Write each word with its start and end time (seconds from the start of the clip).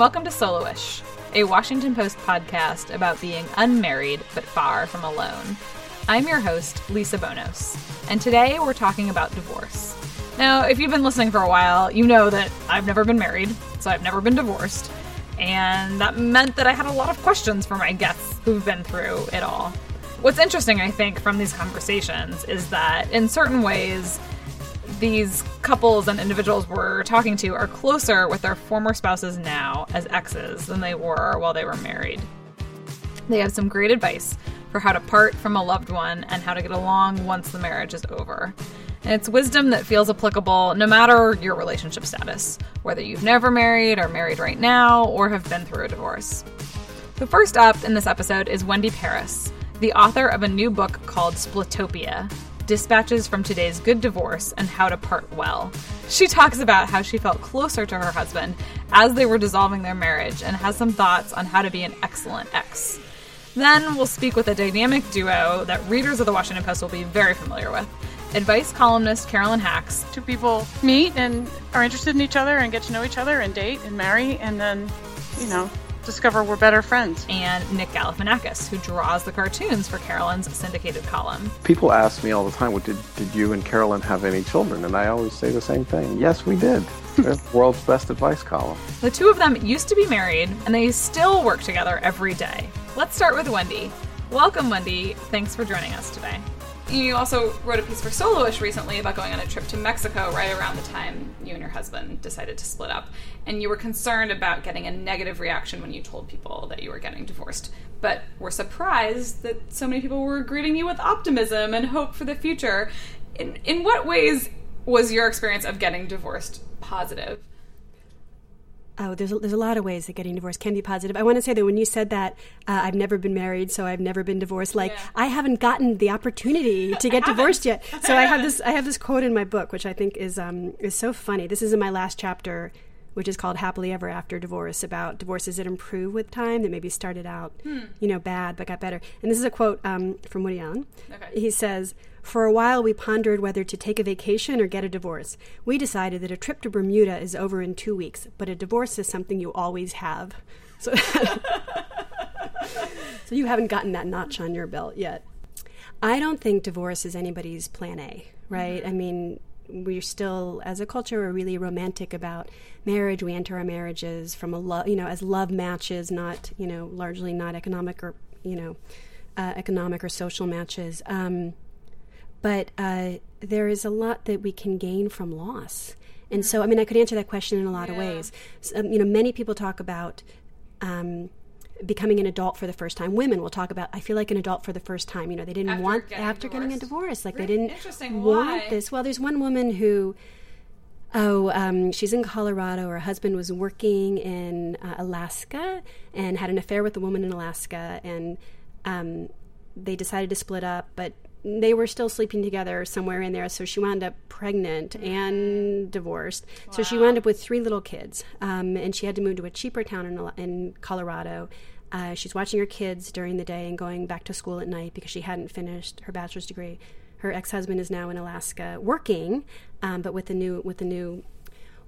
welcome 0.00 0.24
to 0.24 0.30
Soloish, 0.30 1.02
a 1.34 1.44
Washington 1.44 1.94
Post 1.94 2.16
podcast 2.20 2.90
about 2.94 3.20
being 3.20 3.44
unmarried 3.58 4.18
but 4.34 4.44
far 4.44 4.86
from 4.86 5.04
alone. 5.04 5.58
I'm 6.08 6.26
your 6.26 6.40
host, 6.40 6.88
Lisa 6.88 7.18
Bonos, 7.18 7.76
and 8.08 8.18
today 8.18 8.58
we're 8.58 8.72
talking 8.72 9.10
about 9.10 9.30
divorce. 9.34 9.94
Now, 10.38 10.64
if 10.64 10.78
you've 10.78 10.90
been 10.90 11.02
listening 11.02 11.30
for 11.30 11.42
a 11.42 11.48
while, 11.50 11.90
you 11.90 12.06
know 12.06 12.30
that 12.30 12.50
I've 12.66 12.86
never 12.86 13.04
been 13.04 13.18
married, 13.18 13.54
so 13.78 13.90
I've 13.90 14.02
never 14.02 14.22
been 14.22 14.34
divorced, 14.34 14.90
and 15.38 16.00
that 16.00 16.16
meant 16.16 16.56
that 16.56 16.66
I 16.66 16.72
had 16.72 16.86
a 16.86 16.92
lot 16.92 17.10
of 17.10 17.22
questions 17.22 17.66
for 17.66 17.76
my 17.76 17.92
guests 17.92 18.40
who've 18.46 18.64
been 18.64 18.82
through 18.82 19.26
it 19.34 19.42
all. 19.42 19.68
What's 20.22 20.38
interesting, 20.38 20.80
I 20.80 20.90
think, 20.90 21.20
from 21.20 21.36
these 21.36 21.52
conversations 21.52 22.44
is 22.44 22.70
that 22.70 23.10
in 23.10 23.28
certain 23.28 23.60
ways, 23.60 24.18
these 25.00 25.42
couples 25.62 26.08
and 26.08 26.20
individuals 26.20 26.68
we're 26.68 27.02
talking 27.04 27.34
to 27.38 27.54
are 27.54 27.66
closer 27.66 28.28
with 28.28 28.42
their 28.42 28.54
former 28.54 28.92
spouses 28.92 29.38
now 29.38 29.86
as 29.94 30.06
exes 30.08 30.66
than 30.66 30.80
they 30.80 30.94
were 30.94 31.38
while 31.38 31.54
they 31.54 31.64
were 31.64 31.76
married. 31.78 32.20
They 33.28 33.38
have 33.38 33.50
some 33.50 33.68
great 33.68 33.90
advice 33.90 34.36
for 34.70 34.78
how 34.78 34.92
to 34.92 35.00
part 35.00 35.34
from 35.34 35.56
a 35.56 35.62
loved 35.62 35.88
one 35.88 36.24
and 36.24 36.42
how 36.42 36.52
to 36.52 36.60
get 36.60 36.70
along 36.70 37.24
once 37.24 37.50
the 37.50 37.58
marriage 37.58 37.94
is 37.94 38.04
over. 38.10 38.54
And 39.02 39.14
it's 39.14 39.28
wisdom 39.28 39.70
that 39.70 39.86
feels 39.86 40.10
applicable 40.10 40.74
no 40.74 40.86
matter 40.86 41.34
your 41.40 41.54
relationship 41.54 42.04
status, 42.04 42.58
whether 42.82 43.00
you've 43.00 43.24
never 43.24 43.50
married 43.50 43.98
or 43.98 44.08
married 44.08 44.38
right 44.38 44.60
now 44.60 45.06
or 45.06 45.30
have 45.30 45.48
been 45.48 45.64
through 45.64 45.86
a 45.86 45.88
divorce. 45.88 46.44
The 47.16 47.26
first 47.26 47.56
up 47.56 47.82
in 47.84 47.94
this 47.94 48.06
episode 48.06 48.48
is 48.48 48.64
Wendy 48.64 48.90
Paris, 48.90 49.50
the 49.80 49.94
author 49.94 50.26
of 50.26 50.42
a 50.42 50.48
new 50.48 50.70
book 50.70 51.00
called 51.06 51.34
Splitopia 51.34 52.30
dispatches 52.70 53.26
from 53.26 53.42
today's 53.42 53.80
good 53.80 54.00
divorce 54.00 54.54
and 54.56 54.68
how 54.68 54.88
to 54.88 54.96
part 54.96 55.28
well. 55.32 55.72
She 56.08 56.28
talks 56.28 56.60
about 56.60 56.88
how 56.88 57.02
she 57.02 57.18
felt 57.18 57.40
closer 57.40 57.84
to 57.84 57.98
her 57.98 58.12
husband 58.12 58.54
as 58.92 59.12
they 59.14 59.26
were 59.26 59.38
dissolving 59.38 59.82
their 59.82 59.96
marriage 59.96 60.40
and 60.44 60.54
has 60.54 60.76
some 60.76 60.92
thoughts 60.92 61.32
on 61.32 61.46
how 61.46 61.62
to 61.62 61.70
be 61.70 61.82
an 61.82 61.92
excellent 62.04 62.48
ex. 62.54 63.00
Then 63.56 63.96
we'll 63.96 64.06
speak 64.06 64.36
with 64.36 64.46
a 64.46 64.54
dynamic 64.54 65.02
duo 65.10 65.64
that 65.64 65.84
readers 65.88 66.20
of 66.20 66.26
the 66.26 66.32
Washington 66.32 66.62
Post 66.62 66.80
will 66.80 66.88
be 66.90 67.02
very 67.02 67.34
familiar 67.34 67.72
with. 67.72 67.88
Advice 68.36 68.72
columnist 68.72 69.28
Carolyn 69.28 69.58
Hax. 69.58 70.06
Two 70.12 70.22
people 70.22 70.64
meet 70.80 71.12
and 71.16 71.50
are 71.74 71.82
interested 71.82 72.14
in 72.14 72.20
each 72.20 72.36
other 72.36 72.58
and 72.58 72.70
get 72.70 72.84
to 72.84 72.92
know 72.92 73.02
each 73.02 73.18
other 73.18 73.40
and 73.40 73.52
date 73.52 73.80
and 73.84 73.96
marry 73.96 74.38
and 74.38 74.60
then, 74.60 74.88
you 75.40 75.48
know, 75.48 75.68
discover 76.04 76.44
we're 76.44 76.56
better 76.56 76.82
friends. 76.82 77.26
And 77.28 77.70
Nick 77.76 77.88
Galifianakis, 77.90 78.68
who 78.68 78.78
draws 78.78 79.24
the 79.24 79.32
cartoons 79.32 79.88
for 79.88 79.98
Carolyn's 79.98 80.54
syndicated 80.54 81.02
column. 81.04 81.50
People 81.64 81.92
ask 81.92 82.22
me 82.24 82.32
all 82.32 82.44
the 82.44 82.56
time, 82.56 82.72
well, 82.72 82.82
did, 82.82 82.96
did 83.16 83.34
you 83.34 83.52
and 83.52 83.64
Carolyn 83.64 84.00
have 84.02 84.24
any 84.24 84.42
children? 84.42 84.84
And 84.84 84.96
I 84.96 85.08
always 85.08 85.32
say 85.32 85.50
the 85.50 85.60
same 85.60 85.84
thing. 85.84 86.18
Yes, 86.18 86.46
we 86.46 86.56
did. 86.56 86.84
world's 87.52 87.82
best 87.84 88.10
advice 88.10 88.42
column. 88.42 88.78
The 89.00 89.10
two 89.10 89.28
of 89.28 89.36
them 89.36 89.56
used 89.56 89.88
to 89.88 89.94
be 89.94 90.06
married, 90.06 90.50
and 90.64 90.74
they 90.74 90.90
still 90.90 91.44
work 91.44 91.62
together 91.62 91.98
every 92.02 92.34
day. 92.34 92.68
Let's 92.96 93.16
start 93.16 93.34
with 93.34 93.48
Wendy. 93.48 93.90
Welcome, 94.30 94.70
Wendy. 94.70 95.14
Thanks 95.14 95.56
for 95.56 95.64
joining 95.64 95.92
us 95.92 96.10
today 96.10 96.40
you 96.92 97.16
also 97.16 97.52
wrote 97.64 97.78
a 97.78 97.82
piece 97.82 98.00
for 98.00 98.08
Soloish 98.08 98.60
recently 98.60 98.98
about 98.98 99.14
going 99.14 99.32
on 99.32 99.40
a 99.40 99.46
trip 99.46 99.66
to 99.68 99.76
Mexico 99.76 100.32
right 100.32 100.50
around 100.58 100.76
the 100.76 100.82
time 100.82 101.34
you 101.44 101.52
and 101.52 101.60
your 101.60 101.68
husband 101.68 102.20
decided 102.20 102.58
to 102.58 102.64
split 102.64 102.90
up. 102.90 103.06
And 103.46 103.62
you 103.62 103.68
were 103.68 103.76
concerned 103.76 104.32
about 104.32 104.64
getting 104.64 104.86
a 104.86 104.90
negative 104.90 105.40
reaction 105.40 105.80
when 105.80 105.92
you 105.92 106.02
told 106.02 106.28
people 106.28 106.66
that 106.68 106.82
you 106.82 106.90
were 106.90 106.98
getting 106.98 107.24
divorced. 107.24 107.72
But 108.00 108.22
were 108.38 108.50
surprised 108.50 109.42
that 109.42 109.72
so 109.72 109.86
many 109.86 110.00
people 110.00 110.22
were 110.22 110.42
greeting 110.42 110.74
you 110.74 110.86
with 110.86 110.98
optimism 110.98 111.74
and 111.74 111.86
hope 111.86 112.14
for 112.14 112.24
the 112.24 112.34
future. 112.34 112.90
In, 113.36 113.56
in 113.64 113.84
what 113.84 114.06
ways 114.06 114.48
was 114.84 115.12
your 115.12 115.28
experience 115.28 115.64
of 115.64 115.78
getting 115.78 116.08
divorced 116.08 116.62
positive? 116.80 117.38
Oh, 119.02 119.14
there's 119.14 119.32
a, 119.32 119.38
there's 119.38 119.54
a 119.54 119.56
lot 119.56 119.78
of 119.78 119.84
ways 119.84 120.06
that 120.06 120.12
getting 120.12 120.34
divorced 120.34 120.60
can 120.60 120.74
be 120.74 120.82
positive. 120.82 121.16
I 121.16 121.22
want 121.22 121.36
to 121.36 121.42
say 121.42 121.54
that 121.54 121.64
when 121.64 121.78
you 121.78 121.86
said 121.86 122.10
that, 122.10 122.34
uh, 122.68 122.80
I've 122.84 122.94
never 122.94 123.16
been 123.16 123.32
married, 123.32 123.72
so 123.72 123.86
I've 123.86 123.98
never 123.98 124.22
been 124.22 124.38
divorced. 124.38 124.74
Like 124.74 124.92
yeah. 124.92 125.00
I 125.16 125.26
haven't 125.26 125.58
gotten 125.58 125.96
the 125.96 126.10
opportunity 126.10 126.94
to 127.00 127.08
get 127.08 127.24
divorced 127.24 127.64
yet. 127.64 127.82
So 128.02 128.16
I 128.16 128.22
have 128.22 128.42
this 128.42 128.60
I 128.60 128.72
have 128.72 128.84
this 128.84 128.98
quote 128.98 129.22
in 129.22 129.32
my 129.32 129.44
book, 129.44 129.72
which 129.72 129.86
I 129.86 129.92
think 129.92 130.16
is 130.16 130.38
um, 130.38 130.74
is 130.78 130.94
so 130.94 131.12
funny. 131.12 131.46
This 131.46 131.62
is 131.62 131.72
in 131.72 131.78
my 131.78 131.90
last 131.90 132.18
chapter, 132.18 132.72
which 133.14 133.28
is 133.28 133.36
called 133.36 133.56
"Happily 133.56 133.92
Ever 133.92 134.08
After 134.08 134.38
Divorce," 134.38 134.82
about 134.82 135.18
divorces 135.18 135.56
that 135.56 135.66
improve 135.66 136.12
with 136.12 136.30
time, 136.30 136.62
that 136.62 136.70
maybe 136.70 136.88
started 136.88 137.24
out, 137.24 137.52
hmm. 137.62 137.84
you 138.00 138.08
know, 138.08 138.18
bad 138.18 138.56
but 138.56 138.66
got 138.66 138.80
better. 138.80 139.00
And 139.22 139.30
this 139.30 139.38
is 139.38 139.44
a 139.44 139.50
quote 139.50 139.80
um, 139.84 140.18
from 140.28 140.42
Woody 140.42 140.60
Allen. 140.60 140.86
Okay. 141.10 141.40
He 141.40 141.50
says. 141.50 141.94
For 142.22 142.44
a 142.44 142.52
while, 142.52 142.82
we 142.82 142.92
pondered 142.92 143.40
whether 143.40 143.64
to 143.64 143.76
take 143.76 143.98
a 143.98 144.04
vacation 144.04 144.60
or 144.60 144.66
get 144.66 144.84
a 144.84 144.88
divorce. 144.88 145.36
We 145.64 145.78
decided 145.78 146.20
that 146.22 146.30
a 146.30 146.36
trip 146.36 146.60
to 146.62 146.70
Bermuda 146.70 147.18
is 147.18 147.34
over 147.34 147.62
in 147.62 147.74
two 147.74 147.96
weeks, 147.96 148.28
but 148.38 148.48
a 148.48 148.54
divorce 148.54 148.98
is 148.98 149.06
something 149.06 149.40
you 149.40 149.52
always 149.52 149.94
have. 149.94 150.34
So, 150.78 150.94
so 153.24 153.34
you 153.34 153.46
haven't 153.46 153.68
gotten 153.68 153.92
that 153.92 154.06
notch 154.06 154.40
on 154.40 154.54
your 154.54 154.66
belt 154.66 154.96
yet. 154.96 155.24
I 156.02 156.18
don't 156.18 156.40
think 156.40 156.62
divorce 156.62 157.04
is 157.04 157.14
anybody's 157.14 157.68
plan 157.68 158.00
A, 158.00 158.26
right? 158.48 158.80
Mm-hmm. 158.80 158.88
I 158.88 158.92
mean, 158.92 159.40
we're 159.68 160.02
still, 160.02 160.62
as 160.64 160.80
a 160.80 160.86
culture, 160.86 161.18
we're 161.18 161.32
really 161.32 161.58
romantic 161.58 162.14
about 162.14 162.48
marriage. 162.84 163.22
We 163.22 163.34
enter 163.34 163.58
our 163.58 163.64
marriages 163.64 164.34
from 164.34 164.54
a 164.54 164.58
love, 164.58 164.88
you 164.88 164.96
know, 164.96 165.06
as 165.06 165.22
love 165.22 165.50
matches, 165.50 166.10
not, 166.10 166.50
you 166.58 166.66
know, 166.66 166.90
largely 166.92 167.32
not 167.32 167.54
economic 167.54 168.02
or, 168.02 168.14
you 168.42 168.56
know, 168.56 168.76
uh, 169.36 169.52
economic 169.56 170.02
or 170.02 170.08
social 170.08 170.46
matches. 170.46 171.02
Um, 171.06 171.54
but 172.42 172.70
uh, 172.78 173.12
there 173.40 173.68
is 173.68 173.84
a 173.84 173.90
lot 173.90 174.24
that 174.26 174.42
we 174.42 174.52
can 174.52 174.78
gain 174.78 175.08
from 175.08 175.30
loss. 175.32 175.96
And 176.30 176.46
so, 176.46 176.62
I 176.62 176.66
mean, 176.66 176.78
I 176.78 176.84
could 176.84 176.96
answer 176.96 177.14
that 177.16 177.28
question 177.28 177.58
in 177.58 177.66
a 177.66 177.72
lot 177.72 177.88
yeah. 177.88 177.94
of 177.94 177.98
ways. 177.98 178.32
So, 178.60 178.78
um, 178.78 178.92
you 178.92 178.98
know, 178.98 179.04
many 179.04 179.32
people 179.32 179.54
talk 179.54 179.80
about 179.80 180.22
um, 180.80 181.30
becoming 181.84 182.20
an 182.20 182.26
adult 182.26 182.56
for 182.56 182.66
the 182.66 182.72
first 182.72 182.96
time. 182.96 183.14
Women 183.14 183.42
will 183.42 183.50
talk 183.50 183.70
about, 183.70 183.88
I 183.92 184.00
feel 184.00 184.16
like 184.16 184.30
an 184.30 184.36
adult 184.36 184.64
for 184.64 184.72
the 184.72 184.80
first 184.80 185.08
time. 185.08 185.30
You 185.30 185.36
know, 185.36 185.44
they 185.44 185.52
didn't 185.52 185.70
after 185.70 185.82
want 185.82 186.08
getting 186.08 186.24
after 186.24 186.48
divorced. 186.48 186.62
getting 186.62 186.76
a 186.76 186.80
divorce, 186.80 187.24
like 187.24 187.34
really 187.34 187.46
they 187.46 187.68
didn't 187.68 188.22
want 188.22 188.62
Why? 188.62 188.68
this. 188.70 188.92
Well, 188.92 189.02
there's 189.02 189.20
one 189.20 189.40
woman 189.40 189.72
who. 189.72 190.14
Oh, 191.12 191.50
um, 191.50 191.90
she's 191.90 192.12
in 192.12 192.22
Colorado. 192.22 192.88
Her 192.88 193.00
husband 193.00 193.34
was 193.34 193.50
working 193.50 194.16
in 194.18 194.76
uh, 194.76 194.94
Alaska 194.96 195.82
and 196.14 196.38
had 196.38 196.50
an 196.50 196.56
affair 196.56 196.84
with 196.84 196.96
a 196.96 197.00
woman 197.00 197.24
in 197.24 197.32
Alaska, 197.32 198.00
and 198.04 198.38
um, 198.84 199.28
they 199.74 199.96
decided 199.96 200.30
to 200.30 200.36
split 200.36 200.62
up. 200.62 200.88
But 200.94 201.14
they 201.44 201.74
were 201.74 201.86
still 201.86 202.08
sleeping 202.08 202.42
together 202.42 202.84
somewhere 202.84 203.22
in 203.22 203.32
there. 203.32 203.48
So 203.48 203.64
she 203.64 203.80
wound 203.80 204.02
up 204.02 204.14
pregnant 204.28 204.96
and 204.96 205.90
divorced. 205.90 206.44
Wow. 206.66 206.72
So 206.74 206.82
she 206.82 206.98
wound 206.98 207.18
up 207.18 207.24
with 207.24 207.42
three 207.42 207.60
little 207.60 207.80
kids, 207.80 208.24
um, 208.40 208.76
and 208.76 208.94
she 208.94 209.06
had 209.06 209.16
to 209.16 209.22
move 209.22 209.36
to 209.36 209.44
a 209.44 209.50
cheaper 209.50 209.82
town 209.82 210.06
in, 210.06 210.30
in 210.36 210.74
Colorado. 210.80 211.48
Uh, 211.92 212.14
she's 212.14 212.34
watching 212.34 212.60
her 212.60 212.66
kids 212.66 213.10
during 213.10 213.36
the 213.36 213.44
day 213.44 213.68
and 213.68 213.76
going 213.76 214.06
back 214.06 214.24
to 214.24 214.32
school 214.32 214.60
at 214.60 214.68
night 214.68 214.94
because 214.94 215.10
she 215.10 215.22
hadn't 215.22 215.50
finished 215.50 216.00
her 216.04 216.12
bachelor's 216.12 216.46
degree. 216.46 216.78
Her 217.18 217.32
ex-husband 217.32 217.80
is 217.80 217.90
now 217.90 218.10
in 218.10 218.16
Alaska 218.16 218.78
working, 218.80 219.44
um, 219.82 220.00
but 220.00 220.14
with 220.14 220.26
the 220.26 220.34
new 220.34 220.62
with 220.64 220.78
the 220.78 220.84
new 220.84 221.22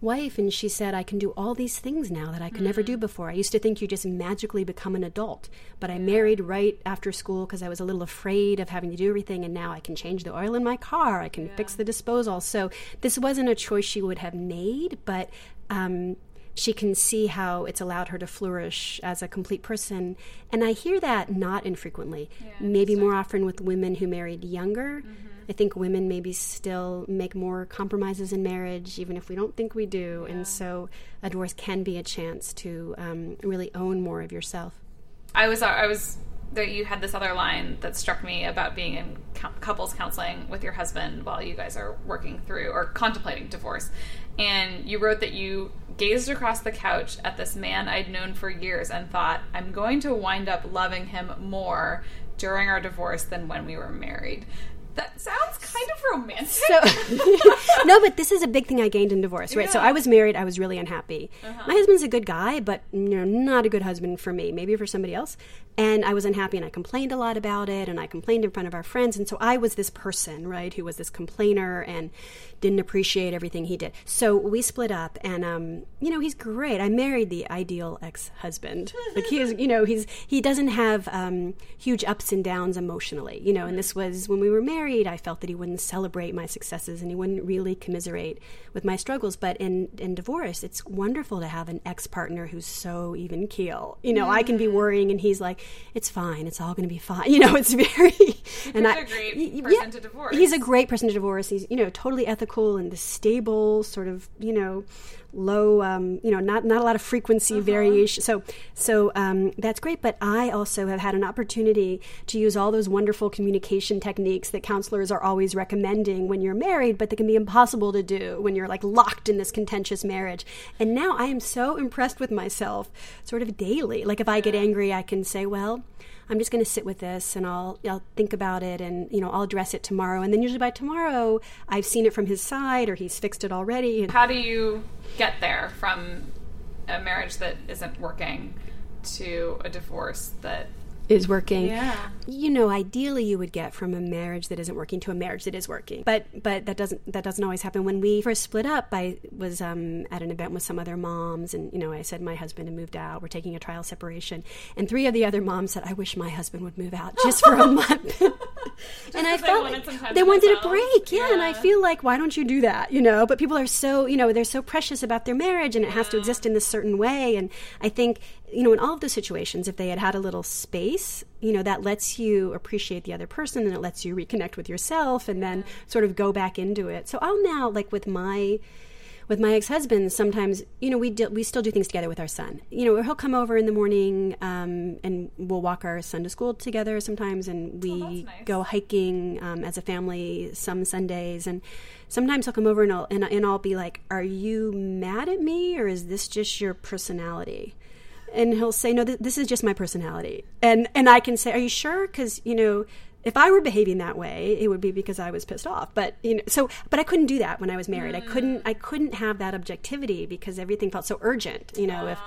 wife 0.03 0.37
and 0.37 0.53
she 0.53 0.69
said 0.69 0.95
i 0.95 1.03
can 1.03 1.19
do 1.19 1.31
all 1.31 1.55
these 1.55 1.79
things 1.79 2.11
now 2.11 2.31
that 2.33 2.43
i 2.43 2.49
could 2.49 2.57
mm-hmm. 2.57 2.65
never 2.65 2.83
do 2.83 2.97
mm. 2.97 3.01
before 3.01 3.31
i 3.31 3.33
used 3.33 3.53
to 3.53 3.59
think 3.59 3.81
you 3.81 3.89
just 3.89 4.05
magically 4.05 4.65
become 4.65 4.95
an 4.95 5.05
adult 5.05 5.49
but 5.81 5.91
i 5.91 5.99
married 5.99 6.41
right 6.41 6.81
after 6.85 7.13
school 7.13 7.47
because 7.47 7.63
i 7.63 7.69
was 7.69 7.81
a 7.81 7.85
little 7.85 8.03
afraid 8.03 8.59
of 8.59 8.69
having 8.69 8.91
to 8.91 8.97
do 8.97 9.09
everything 9.09 9.45
and 9.45 9.55
now 9.55 9.71
i 9.71 9.81
can 9.81 9.95
change 9.95 10.25
the 10.25 10.35
oil 10.35 10.55
in 10.55 10.65
my 10.65 10.77
car 10.77 11.21
i 11.21 11.29
can 11.29 11.47
yeah. 11.47 11.57
fix 11.57 11.75
the 11.75 11.85
disposal 11.85 12.41
so 12.41 12.69
this 13.01 13.17
wasn't 13.17 13.49
a 13.49 13.55
choice 13.55 13.85
she 13.85 14.03
would 14.03 14.19
have 14.19 14.35
made 14.35 14.99
but 15.05 15.31
um, 15.71 16.17
she 16.55 16.73
can 16.73 16.95
see 16.95 17.27
how 17.27 17.65
it's 17.65 17.81
allowed 17.81 18.09
her 18.09 18.19
to 18.19 18.27
flourish 18.27 19.01
as 19.03 19.23
a 19.23 19.29
complete 19.29 19.63
person. 19.63 20.17
And 20.51 20.63
I 20.63 20.73
hear 20.73 21.01
that 21.01 21.35
not 21.35 21.65
infrequently, 21.65 22.29
yeah, 22.41 22.51
maybe 22.61 22.95
more 22.95 23.15
often 23.15 23.45
with 23.47 23.61
women 23.61 23.97
who 23.97 24.07
married 24.07 24.45
younger. 24.45 25.01
Mm-hmm. 25.01 25.29
I 25.49 25.53
think 25.53 25.75
women 25.75 26.09
maybe 26.09 26.33
still 26.33 27.05
make 27.09 27.35
more 27.35 27.67
compromises 27.67 28.33
in 28.33 28.43
marriage, 28.43 28.99
even 28.99 29.17
if 29.17 29.29
we 29.29 29.35
don't 29.35 29.57
think 29.57 29.75
we 29.75 29.87
do. 29.87 30.25
Yeah. 30.27 30.35
And 30.35 30.47
so 30.47 30.89
a 31.23 31.31
divorce 31.31 31.53
can 31.53 31.83
be 31.83 31.99
a 31.99 32.03
chance 32.03 32.53
to 32.55 32.95
um, 32.97 33.37
really 33.43 33.71
own 33.75 34.01
more 34.03 34.23
of 34.23 34.31
yourself. 34.31 34.79
I 35.35 35.49
was, 35.49 35.63
I 35.63 35.87
was 35.87 36.19
that 36.55 36.69
you 36.69 36.85
had 36.85 37.01
this 37.01 37.15
other 37.15 37.33
line 37.33 37.79
that 37.81 37.97
struck 37.97 38.23
me 38.23 38.45
about 38.45 38.75
being 38.75 38.95
in 38.95 39.17
couples 39.61 39.95
counseling 39.95 40.49
with 40.49 40.63
your 40.63 40.73
husband 40.73 41.25
while 41.25 41.43
you 41.43 41.55
guys 41.55 41.77
are 41.77 41.97
working 42.07 42.41
through 42.47 42.71
or 42.71 42.85
contemplating 42.87 43.49
divorce. 43.49 43.91
And 44.39 44.89
you 44.89 44.99
wrote 44.99 45.21
that 45.21 45.33
you 45.33 45.73
gazed 45.97 46.29
across 46.29 46.61
the 46.61 46.73
couch 46.73 47.19
at 47.25 47.37
this 47.37 47.55
man 47.55 47.89
I'd 47.89 48.11
known 48.11 48.35
for 48.35 48.51
years 48.51 48.91
and 48.91 49.11
thought, 49.11 49.41
I'm 49.55 49.73
going 49.73 50.01
to 50.01 50.15
wind 50.15 50.49
up 50.49 50.65
loving 50.71 51.07
him 51.07 51.33
more 51.39 52.05
during 52.39 52.69
our 52.69 52.81
divorce 52.81 53.25
than 53.25 53.49
when 53.49 53.67
we 53.67 53.77
were 53.77 53.91
married. 53.91 54.47
That 54.95 55.19
sounds 55.19 55.57
kind 55.59 55.89
of 55.91 56.03
romantic. 56.13 56.49
So, 56.49 56.75
no, 57.87 57.99
but 58.01 58.19
this 58.19 58.31
is 58.31 58.43
a 58.43 58.47
big 58.47 58.67
thing 58.67 58.81
I 58.81 58.89
gained 58.89 59.11
in 59.11 59.23
divorce, 59.23 59.57
right? 59.57 59.71
So 59.71 59.81
I 59.81 59.93
was 59.93 60.07
married, 60.07 60.37
I 60.37 60.45
was 60.45 60.59
really 60.59 60.77
unhappy. 60.77 61.31
Uh-huh. 61.43 61.63
My 61.67 61.73
husband's 61.75 62.03
a 62.03 62.09
good 62.09 62.27
guy, 62.27 62.61
but 62.61 62.83
you 62.93 63.09
know, 63.09 63.25
not 63.25 63.65
a 63.65 63.71
good 63.71 63.83
husband 63.83 64.21
for 64.21 64.35
me, 64.35 64.53
maybe 64.53 64.77
for 64.77 64.87
somebody 64.87 65.15
else. 65.15 65.39
And 65.79 66.05
I 66.05 66.13
was 66.13 66.25
unhappy 66.25 66.59
and 66.59 66.67
I 66.67 66.71
complained 66.71 67.13
a 67.13 67.17
lot 67.17 67.37
about 67.37 67.69
it 67.69 67.89
and 67.89 67.99
I 67.99 68.07
complained 68.07 68.45
in 68.45 68.51
front 68.51 68.69
of 68.69 68.75
our 68.75 68.83
friends. 68.83 69.17
And 69.17 69.27
so 69.27 69.39
I 69.41 69.57
was 69.57 69.75
this 69.75 69.89
person, 69.89 70.47
right, 70.47 70.73
who 70.75 70.85
was 70.85 70.97
this 70.97 71.09
complainer 71.09 71.81
and 71.81 72.11
didn't 72.61 72.79
appreciate 72.79 73.33
everything 73.33 73.65
he 73.65 73.77
did. 73.77 73.93
So 74.05 74.37
we 74.37 74.61
split 74.63 74.91
up 74.91 75.19
and, 75.23 75.45
um, 75.45 75.83
you 75.99 76.11
know, 76.11 76.21
he's 76.21 76.35
great. 76.35 76.81
I 76.81 76.89
married 76.89 77.31
the 77.31 77.49
ideal 77.51 77.99
ex 78.03 78.31
husband. 78.39 78.93
like 79.17 79.25
he 79.27 79.41
is, 79.41 79.55
you 79.59 79.67
know, 79.67 79.85
he's, 79.85 80.07
he 80.27 80.41
doesn't 80.41 80.69
have 80.69 81.09
um, 81.09 81.55
huge 81.77 82.05
ups 82.05 82.33
and 82.33 82.45
downs 82.45 82.77
emotionally, 82.77 83.41
you 83.43 83.53
know, 83.53 83.67
and 83.67 83.79
this 83.79 83.95
was 83.95 84.29
when 84.29 84.41
we 84.41 84.51
were 84.51 84.63
married, 84.63 85.07
I 85.07 85.17
felt 85.17 85.41
that 85.41 85.49
he 85.49 85.55
wouldn't 85.55 85.81
celebrate 85.81 86.35
my 86.35 86.47
successes 86.47 87.01
and 87.01 87.11
he 87.11 87.15
wouldn't 87.15 87.45
really 87.45 87.75
commiserate 87.75 88.39
with 88.75 88.85
my 88.85 88.97
struggles. 88.97 89.37
But 89.37 89.57
in, 89.57 89.89
in 89.99 90.15
divorce, 90.15 90.63
it's 90.63 90.85
wonderful 90.85 91.41
to 91.41 91.49
have 91.49 91.69
an 91.69 91.81
ex 91.87 92.07
partner 92.07 92.49
who's 92.49 92.67
so 92.67 93.17
even 93.17 93.49
keel. 93.49 93.99
You 94.03 94.13
know, 94.13 94.29
I 94.29 94.43
can 94.43 94.57
be 94.59 94.69
worrying 94.69 95.11
and 95.11 95.21
he's 95.21 95.41
like, 95.41 95.62
it's 95.95 96.09
fine, 96.09 96.47
it's 96.47 96.61
all 96.61 96.75
going 96.75 96.89
to 96.89 96.93
be 96.93 96.99
fine. 96.99 97.31
You 97.33 97.39
know, 97.39 97.55
it's 97.57 97.73
very. 97.73 98.15
and 98.75 98.87
a 98.87 99.05
great 99.05 99.37
y- 99.37 99.51
y- 99.55 99.61
person 99.63 99.91
to 99.93 100.01
divorce. 100.01 100.37
He's 100.37 100.53
a 100.53 100.59
great 100.59 100.89
person 100.89 101.09
to 101.09 101.15
divorce. 101.15 101.49
He's, 101.49 101.67
you 101.71 101.77
know, 101.77 101.91
totally 101.91 102.27
ethical 102.27 102.77
and 102.77 102.91
the 102.91 102.97
stable 102.97 103.83
sort 103.83 104.09
of, 104.09 104.29
you 104.39 104.53
know, 104.53 104.85
low, 105.33 105.83
um, 105.83 106.21
you 106.23 106.31
know, 106.31 106.41
not 106.41 106.65
not 106.65 106.81
a 106.81 106.85
lot 106.85 106.95
of 106.95 107.03
frequency 107.03 107.61
variation. 107.61 108.23
So, 108.23 108.43
so 108.75 109.13
um, 109.15 109.53
that's 109.59 109.81
great. 109.81 110.03
But 110.03 110.17
I 110.21 110.51
also 110.51 110.87
have 110.87 111.01
had 111.01 111.15
an 111.15 111.25
opportunity 111.25 112.01
to 112.27 112.39
use 112.39 112.57
all 112.57 112.71
those 112.71 112.89
wonderful 112.89 113.31
communication 113.31 114.01
techniques 114.01 114.51
that 114.51 114.63
counselors 114.63 115.11
are 115.11 115.23
always 115.23 115.55
recommending 115.55 116.29
when 116.29 116.41
you're 116.41 116.55
married, 116.55 116.99
but 116.99 117.11
that 117.11 117.17
can 117.17 117.27
be 117.27 117.37
impossible 117.37 117.93
to 117.93 118.03
do 118.03 118.41
when 118.41 118.55
you're 118.55 118.69
like 118.69 118.85
locked 118.85 119.29
in 119.29 119.39
this 119.39 119.51
contentious 119.51 120.05
marriage. 120.05 120.45
And 120.79 120.95
now 120.95 121.17
I 121.17 121.25
am 121.25 121.41
so 121.41 121.77
impressed 121.77 122.21
with 122.21 122.31
myself, 122.31 122.91
sort 123.25 123.43
of 123.43 123.57
daily. 123.57 124.05
Like 124.05 124.21
if 124.21 124.29
I 124.29 124.41
get 124.41 124.55
angry, 124.55 124.93
I 124.93 125.03
can 125.03 125.25
say, 125.25 125.47
well. 125.47 125.83
I'm 126.29 126.39
just 126.39 126.51
going 126.51 126.65
to 126.65 126.71
sit 126.71 126.85
with 126.85 126.99
this 126.99 127.37
and 127.37 127.47
I'll 127.47 127.79
I'll 127.89 128.03
think 128.17 128.33
about 128.33 128.63
it 128.63 128.81
and 128.81 129.11
you 129.13 129.21
know 129.21 129.31
I'll 129.31 129.43
address 129.43 129.75
it 129.75 129.83
tomorrow. 129.83 130.23
And 130.23 130.33
then 130.33 130.43
usually 130.43 130.59
by 130.59 130.71
tomorrow 130.71 131.41
I've 131.69 131.87
seen 131.87 132.07
it 132.07 132.13
from 132.13 132.27
his 132.27 132.41
side 132.41 132.89
or 132.89 132.95
he's 132.95 133.19
fixed 133.19 133.45
it 133.45 133.53
already. 133.53 134.07
How 134.07 134.27
do 134.27 134.35
you 134.35 134.85
get 135.19 135.35
there 135.41 135.71
from 135.79 136.33
a 136.89 137.01
marriage 137.01 137.37
that 137.39 137.57
isn't 137.69 138.01
working 138.01 138.55
to 139.03 139.59
a 139.65 139.69
divorce 139.69 140.33
that 140.43 140.69
is 141.13 141.29
working. 141.29 141.67
Yeah. 141.67 141.97
You 142.27 142.51
know, 142.51 142.69
ideally 142.71 143.25
you 143.25 143.39
would 143.39 143.53
get 143.53 143.75
from 143.75 143.95
a 143.95 144.01
marriage 144.01 144.49
that 144.49 144.61
isn't 144.61 144.75
working 144.75 145.01
to 145.01 145.11
a 145.11 145.15
marriage 145.15 145.45
that 145.45 145.55
is 145.55 145.69
working. 145.69 146.03
But 146.05 146.43
but 146.43 146.67
that 146.67 146.77
doesn't 146.77 147.13
that 147.13 147.25
doesn't 147.25 147.43
always 147.43 147.63
happen. 147.63 147.85
When 147.85 148.01
we 148.01 148.23
first 148.23 148.43
split 148.43 148.67
up, 148.67 148.89
I 148.93 149.19
was 149.37 149.61
um, 149.61 150.07
at 150.11 150.23
an 150.23 150.31
event 150.31 150.53
with 150.53 150.63
some 150.63 150.79
other 150.79 150.97
moms 150.97 151.55
and 151.55 151.73
you 151.73 151.79
know, 151.79 151.93
I 151.93 152.03
said 152.03 152.23
my 152.23 152.35
husband 152.35 152.69
had 152.69 152.77
moved 152.77 152.97
out. 152.97 153.23
We're 153.23 153.29
taking 153.29 153.57
a 153.57 153.59
trial 153.59 153.83
separation. 153.83 154.45
And 154.77 154.89
three 154.89 155.07
of 155.07 155.15
the 155.15 155.25
other 155.25 155.41
moms 155.41 155.73
said, 155.73 155.83
I 155.85 155.93
wish 155.93 156.17
my 156.17 156.31
husband 156.31 156.63
would 156.65 156.79
move 156.79 156.95
out 156.95 157.17
just 157.23 157.45
for 157.45 157.55
a 157.55 157.67
month. 157.67 158.23
and 159.15 159.27
I 159.27 159.39
felt 159.39 159.73
time 159.85 160.15
they 160.15 160.23
wanted 160.23 160.57
a 160.57 160.61
break. 160.69 161.13
Yeah, 161.13 161.33
and 161.33 161.43
I 161.43 161.53
feel 161.53 161.81
like 161.81 162.03
why 162.03 162.17
don't 162.17 162.37
you 162.37 162.45
do 162.45 162.61
that? 162.63 162.93
You 162.93 163.03
know, 163.03 163.27
but 163.27 163.39
people 163.39 163.57
are 163.57 163.67
so, 163.67 164.07
you 164.07 164.17
know, 164.17 164.33
they're 164.33 164.45
so 164.45 164.63
precious 164.63 165.03
about 165.03 165.25
their 165.25 165.35
marriage 165.35 165.77
and 165.77 165.85
it 165.85 165.91
has 165.91 166.09
to 166.11 166.19
exist 166.19 166.47
in 166.47 166.55
this 166.55 166.67
certain 166.67 166.99
way 166.99 167.37
and 167.37 167.51
I 167.81 167.89
think 167.89 168.21
you 168.53 168.63
know, 168.63 168.73
in 168.73 168.79
all 168.79 168.95
of 168.95 169.01
those 169.01 169.13
situations, 169.13 169.67
if 169.67 169.77
they 169.77 169.89
had 169.89 169.99
had 169.99 170.15
a 170.15 170.21
little 170.21 170.43
space, 170.43 171.25
you 171.41 171.53
know, 171.53 171.63
that 171.63 171.83
lets 171.83 172.19
you 172.19 172.53
appreciate 172.53 173.05
the 173.05 173.13
other 173.13 173.27
person 173.27 173.65
and 173.65 173.75
it 173.75 173.81
lets 173.81 174.05
you 174.05 174.15
reconnect 174.15 174.57
with 174.57 174.69
yourself 174.69 175.29
and 175.29 175.43
then 175.43 175.65
sort 175.87 176.05
of 176.05 176.15
go 176.15 176.33
back 176.33 176.59
into 176.59 176.89
it. 176.89 177.09
So 177.09 177.19
I'll 177.23 177.43
now, 177.43 177.71
like 177.71 177.91
with 177.91 178.07
my 178.07 178.61
with 179.33 179.41
my 179.41 179.55
ex-husband 179.55 180.13
sometimes 180.13 180.63
you 180.81 180.91
know 180.91 180.99
we 180.99 181.09
do, 181.09 181.27
we 181.31 181.43
still 181.43 181.63
do 181.63 181.71
things 181.71 181.87
together 181.89 182.07
with 182.13 182.21
our 182.21 182.29
son. 182.29 182.61
You 182.71 182.85
know 182.85 183.03
he'll 183.03 183.15
come 183.15 183.35
over 183.35 183.57
in 183.57 183.65
the 183.65 183.73
morning 183.73 184.37
um, 184.43 184.99
and 185.03 185.31
we'll 185.39 185.63
walk 185.63 185.87
our 185.87 186.03
son 186.03 186.23
to 186.25 186.29
school 186.29 186.53
together 186.53 187.01
sometimes 187.01 187.49
and 187.49 187.83
we 187.83 187.93
Oh, 187.93 188.09
nice. 188.11 188.45
go 188.45 188.63
hiking 188.63 189.43
um, 189.43 189.65
as 189.65 189.79
a 189.79 189.83
family 189.83 190.51
some 190.53 190.85
sundays. 190.85 191.47
And 191.47 191.63
sometimes 192.09 192.45
he'll 192.45 192.53
come 192.53 192.67
over 192.67 192.83
and 192.83 192.93
I'll, 192.93 193.07
and, 193.11 193.25
and 193.25 193.47
I'll 193.47 193.59
be 193.59 193.75
like 193.75 194.01
are 194.11 194.23
you 194.45 194.71
mad 194.73 195.31
at 195.31 195.41
me 195.41 195.79
or 195.79 195.89
is 195.89 196.09
this 196.09 196.29
just 196.29 196.61
your 196.61 196.75
personality? 196.75 197.75
And 198.35 198.53
he'll 198.53 198.71
say 198.73 198.93
no 198.93 199.03
th- 199.05 199.19
this 199.19 199.39
is 199.39 199.47
just 199.47 199.65
my 199.65 199.73
personality. 199.73 200.45
And 200.61 200.89
and 200.95 201.09
i 201.09 201.21
can 201.21 201.39
say 201.39 201.53
are 201.53 201.59
you 201.59 201.71
sure? 201.71 202.07
Because 202.07 202.43
you 202.45 202.55
know 202.55 202.85
if 203.25 203.37
i 203.37 203.51
were 203.51 203.61
behaving 203.61 203.99
that 203.99 204.17
way 204.17 204.57
it 204.59 204.69
would 204.69 204.81
be 204.81 204.93
because 204.93 205.19
i 205.19 205.31
was 205.31 205.45
pissed 205.45 205.67
off 205.67 205.93
but 205.95 206.17
you 206.23 206.37
know 206.37 206.43
so 206.47 206.69
but 206.91 206.99
i 206.99 207.03
couldn't 207.03 207.27
do 207.27 207.39
that 207.39 207.61
when 207.61 207.71
i 207.71 207.77
was 207.77 207.89
married 207.89 208.15
i 208.15 208.21
couldn't 208.21 208.63
i 208.65 208.73
couldn't 208.75 209.15
have 209.15 209.39
that 209.39 209.55
objectivity 209.55 210.27
because 210.27 210.59
everything 210.59 210.91
felt 210.91 211.05
so 211.05 211.19
urgent 211.21 211.73
you 211.77 211.87
know 211.87 212.07
if 212.07 212.19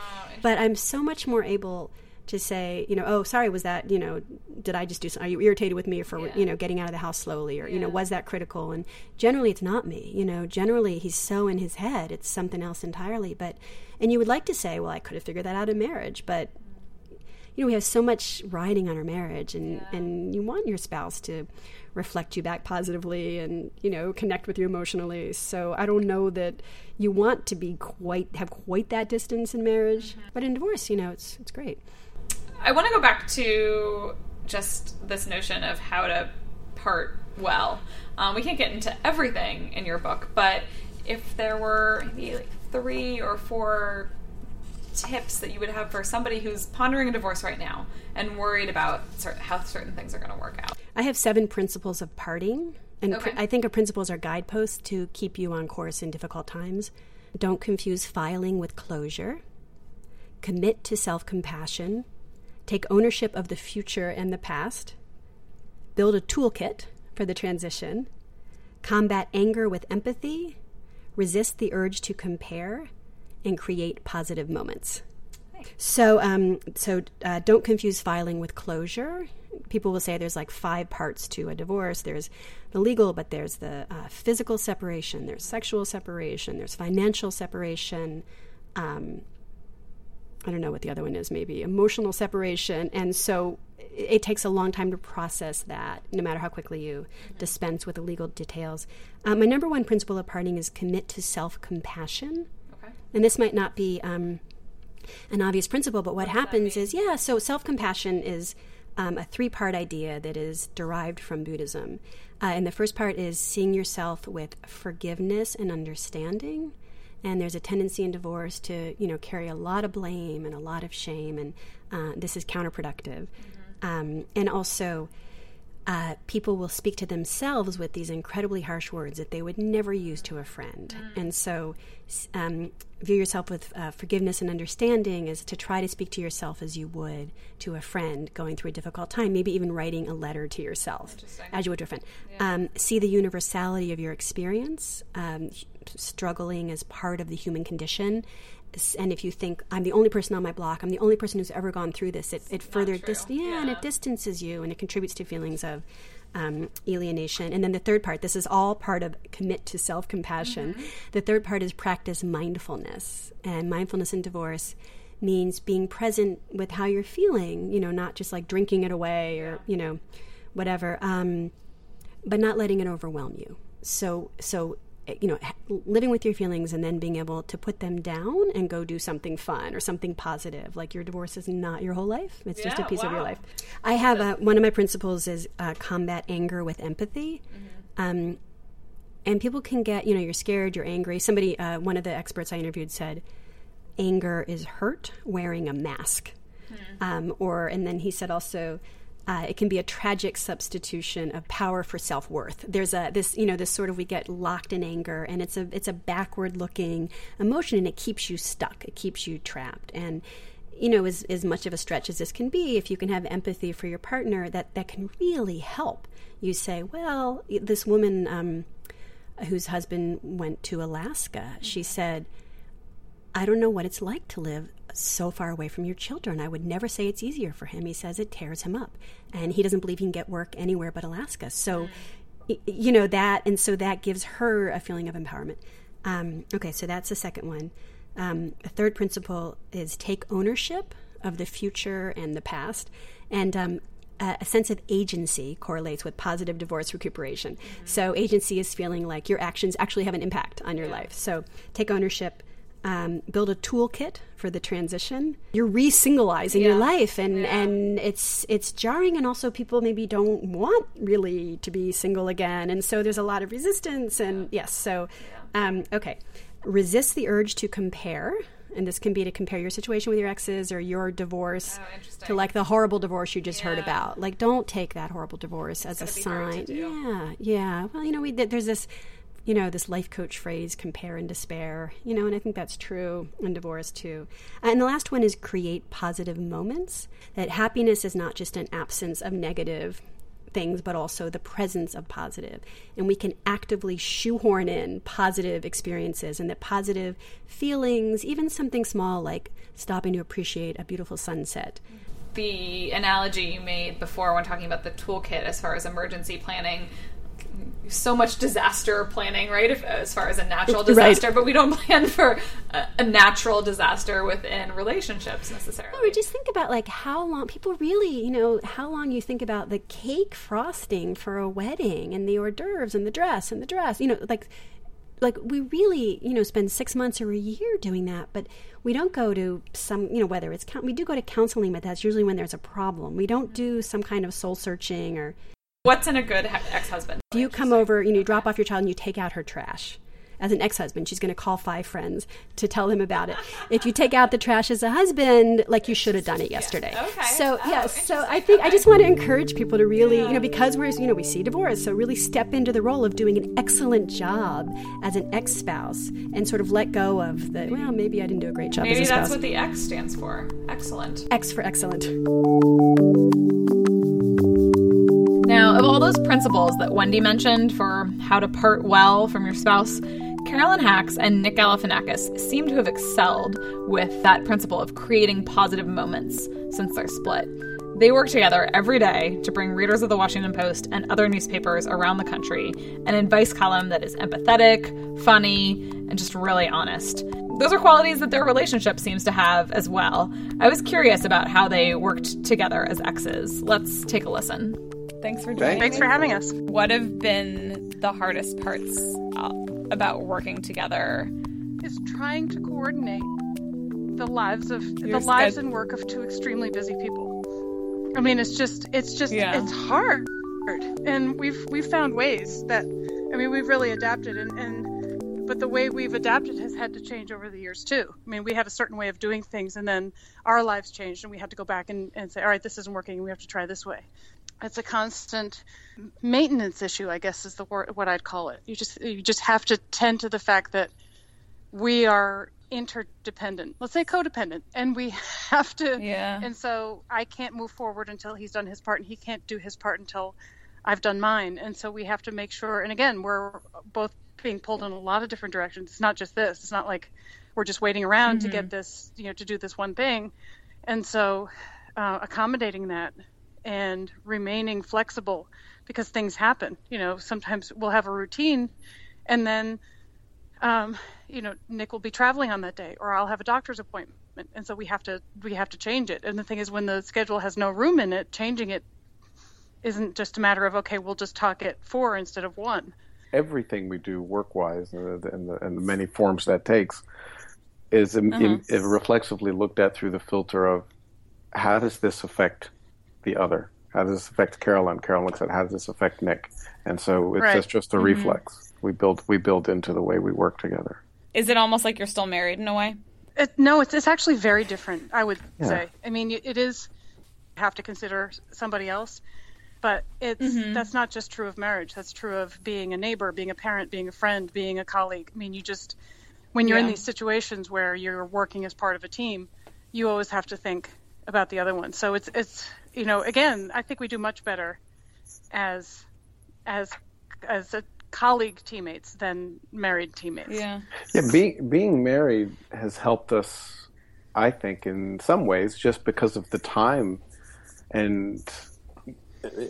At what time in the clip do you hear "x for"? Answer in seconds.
361.29-361.61